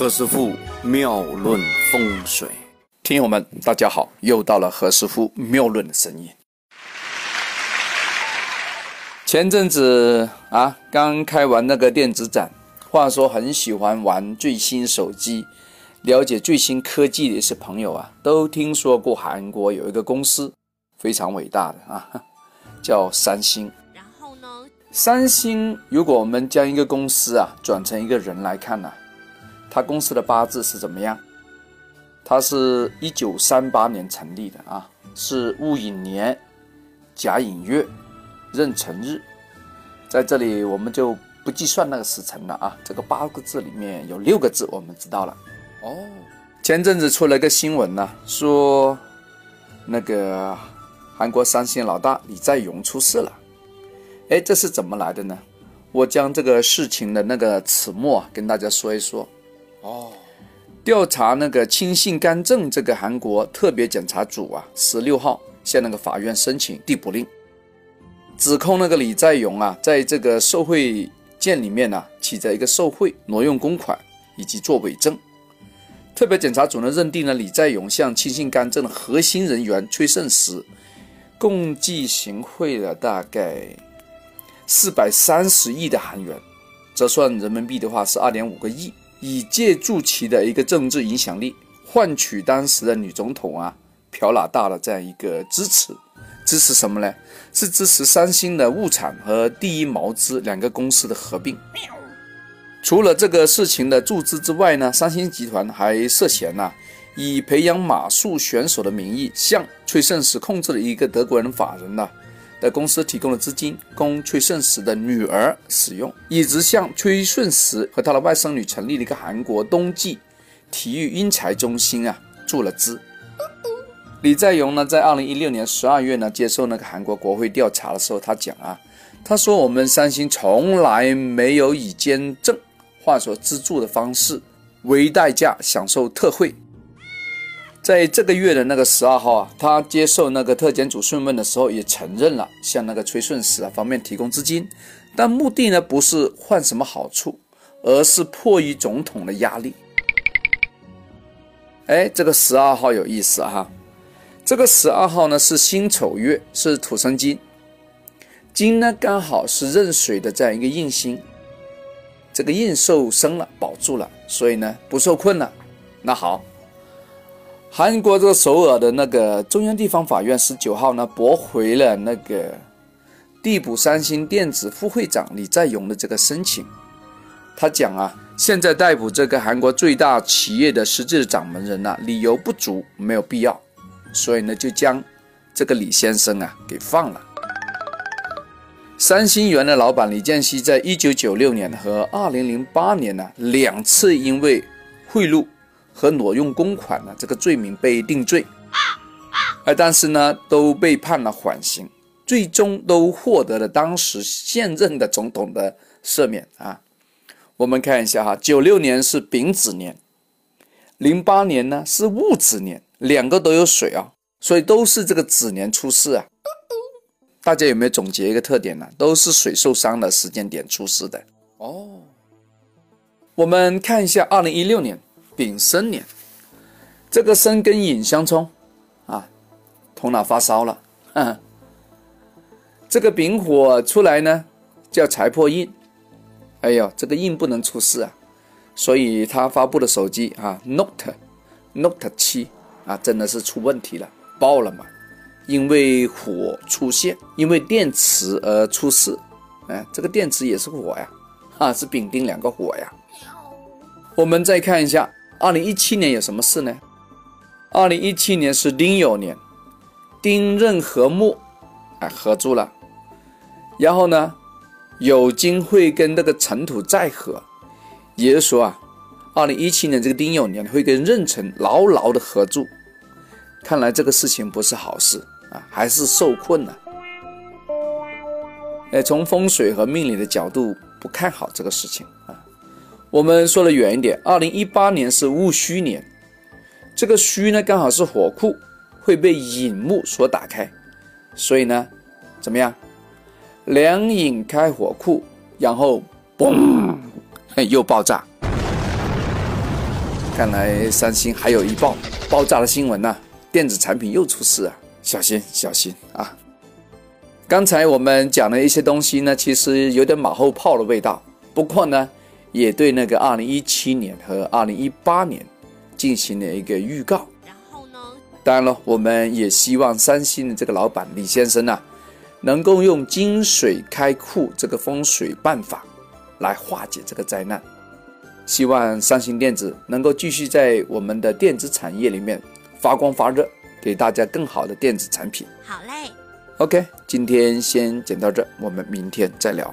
[0.00, 1.60] 何师傅妙论
[1.92, 2.48] 风水，
[3.02, 6.26] 听友们，大家好，又到了何师傅妙论的声音。
[9.26, 12.50] 前阵子啊，刚开完那个电子展，
[12.88, 15.44] 话说很喜欢玩最新手机、
[16.00, 20.50] 了解最新科技的一些朋友啊，都听说过韩国有一个公司
[20.96, 22.08] 非常伟大的啊，
[22.82, 23.70] 叫三星。
[23.92, 24.48] 然后呢，
[24.90, 28.90] 三星如果我们将一个公司啊转成一个人来看呢？
[29.70, 31.16] 他公司的八字是怎么样？
[32.24, 36.38] 他是一九三八年成立的啊，是戊寅年
[37.14, 37.84] 甲寅月
[38.52, 39.20] 壬辰日，
[40.08, 42.76] 在这里我们就不计算那个时辰了啊。
[42.84, 45.36] 这个八个字里面有六个字，我们知道了。
[45.82, 45.96] 哦，
[46.62, 48.96] 前阵子出了个新闻呢，说
[49.86, 50.56] 那个
[51.16, 53.32] 韩国三星老大李在镕出事了。
[54.28, 55.36] 哎，这是怎么来的呢？
[55.90, 59.28] 我将这个事情的那个始末跟大家说一说。
[59.82, 60.12] 哦，
[60.84, 67.26] 调查那个亲信干政这个韩国特别检察组啊，十六号向那个法院申请逮捕令，
[68.36, 73.98] 指控那个李在镕啊，在这个受贿件里面呢，起着一个受贿、挪用公款
[74.36, 75.18] 以及作伪证。
[76.14, 80.62] 特别检察组呢认定了李在镕向亲信干政的核心人员崔胜实
[81.38, 83.64] 共计行贿了大概
[84.66, 86.36] 四百三十亿的韩元，
[86.94, 88.92] 折算人民币的话是二点五个亿。
[89.20, 91.54] 以借助其的一个政治影响力，
[91.86, 93.74] 换取当时的女总统啊
[94.10, 95.94] 朴老大的这样一个支持，
[96.44, 97.14] 支持什么呢？
[97.52, 101.56] 是支持三星的物产和第一毛资两个公司的合并。
[102.82, 106.72] 除了这个事情的注资之外呢，三星集团还涉嫌呐，
[107.14, 112.08] 以培养马术选手的名义，向崔胜实控制的一个德国人法人呐。
[112.60, 120.18] 的公司提供了资金，供崔顺实的女儿使用，一直向崔顺实和他的外甥女成立了一个韩国冬季
[120.70, 123.00] 体育英才中心啊注了资。
[124.22, 128.78] 李在镕呢，在二零一六年十二月呢，接受那个韩国国会调查的时候，他讲啊，
[129.24, 132.54] 他说我们三星从来没有以捐赠
[133.02, 134.38] 或者资助的方式
[134.82, 136.54] 为代价享受特惠。
[137.82, 144.68] 在这个月的那个十二号啊，他接受那个特检组讯问的时候，也承认了向那个崔顺实啊方面提供资金，
[145.16, 147.40] 但目的呢不是换什么好处，
[147.82, 149.72] 而是迫于总统的压力。
[151.86, 153.70] 哎，这个十二号有意思哈，
[154.44, 157.38] 这个十二号呢是辛丑月，是土生金，
[158.52, 161.18] 金呢刚好是壬水的这样一个印星，
[162.30, 165.50] 这个印受生了，保住了，所以呢不受困了。
[166.02, 166.44] 那好。
[167.72, 172.52] 韩国这个首尔的那个中央地方法院十九号呢驳回了那个
[173.40, 176.66] 逮捕三星电子副会长李在镕的这个申请。
[177.56, 183.58] 他讲啊，现在逮捕这个韩国最大企业的实际的掌门人呢，理由不足，没有必要，
[184.12, 185.02] 所以呢就将
[185.54, 187.20] 这个李先生啊给放了。
[188.98, 194.64] 三星原的老板李健熙在一九九六年和二零零八年呢两次因为
[195.06, 195.46] 贿赂。
[195.92, 198.46] 和挪用公款呢，这个罪名被定罪，
[199.64, 201.88] 而但是呢，都被判了缓刑，
[202.24, 206.80] 最终都获得了当时现任的总统的赦免啊。
[207.56, 209.96] 我们看一下哈，九六年是丙子年，
[210.96, 216.24] 零八年呢是戊子年，两个都有水啊，所以都是这个子年出事啊。
[217.42, 218.88] 大家有没有总结一个特点呢？
[218.96, 221.22] 都是水受伤的时间点出事的
[221.58, 222.00] 哦。
[223.34, 224.98] 我们看一下二零一六年。
[225.40, 226.04] 丙申年，
[227.10, 228.46] 这个申跟寅相冲，
[229.06, 229.26] 啊，
[229.94, 230.78] 头脑发烧了。
[232.90, 234.44] 这个丙火出来呢，
[234.90, 235.72] 叫财破印。
[236.60, 238.12] 哎呦，这个印不能出事啊，
[238.74, 241.14] 所以他发布的手机啊，Note
[241.72, 242.48] Note 七
[242.84, 244.06] 啊，真的是出问题了，
[244.38, 244.84] 爆了嘛？
[245.46, 249.18] 因为火出现，因为电池而出事。
[249.68, 251.10] 哎，这个电池也是火呀，
[251.56, 252.92] 啊，是丙丁两个火呀。
[254.14, 255.10] 我们再看一下。
[255.40, 256.76] 二零一七年有什么事呢？
[257.70, 259.34] 二零一七年是丁酉年，
[260.20, 261.38] 丁壬合木，
[261.98, 262.70] 哎，合住了。
[263.78, 264.34] 然后呢，
[265.00, 267.42] 酉金会跟那个尘土再合，
[268.16, 268.78] 也就是说啊，
[269.32, 272.66] 二零一七年这个丁酉年会跟壬辰牢牢的合住。
[273.64, 276.78] 看来这个事情不是好事啊，还是受困了。
[278.92, 282.36] 哎，从风水和命理的角度不看好这个事情啊。
[283.10, 286.00] 我们说的远一点，二零一八年是戊戌年，
[286.94, 288.54] 这个戌呢刚好是火库，
[289.00, 290.70] 会被引木所打开，
[291.34, 291.88] 所以呢，
[292.40, 292.72] 怎么样？
[293.64, 295.24] 两引开火库，
[295.58, 296.00] 然后
[296.38, 296.96] 嘣，
[297.68, 298.22] 又爆炸。
[300.36, 301.96] 看来三星还有一爆
[302.30, 303.16] 爆炸的新闻呐、
[303.50, 306.32] 电子产品又出事啊，小心小心啊！
[307.48, 311.20] 刚才我们讲了一些东西呢，其实有点马后炮的味道，
[311.52, 312.08] 不过呢，
[312.52, 315.44] 也对那个二零一七年和二零一八年
[315.96, 317.26] 进行了一个预告。
[317.44, 317.98] 然后呢？
[318.42, 321.80] 当然了，我们也希望三星的这个老板李先生呢、
[322.40, 325.84] 能够用金水开库这个风水办法
[326.38, 327.62] 来化解这个灾难。
[328.46, 332.40] 希望三星电子能够继续在我们的电子产业里面
[332.80, 333.48] 发光发热，
[333.80, 335.46] 给大家更好的电子产品。
[335.62, 336.10] 好嘞。
[336.56, 339.72] OK，今天先讲到这，我们明天再聊。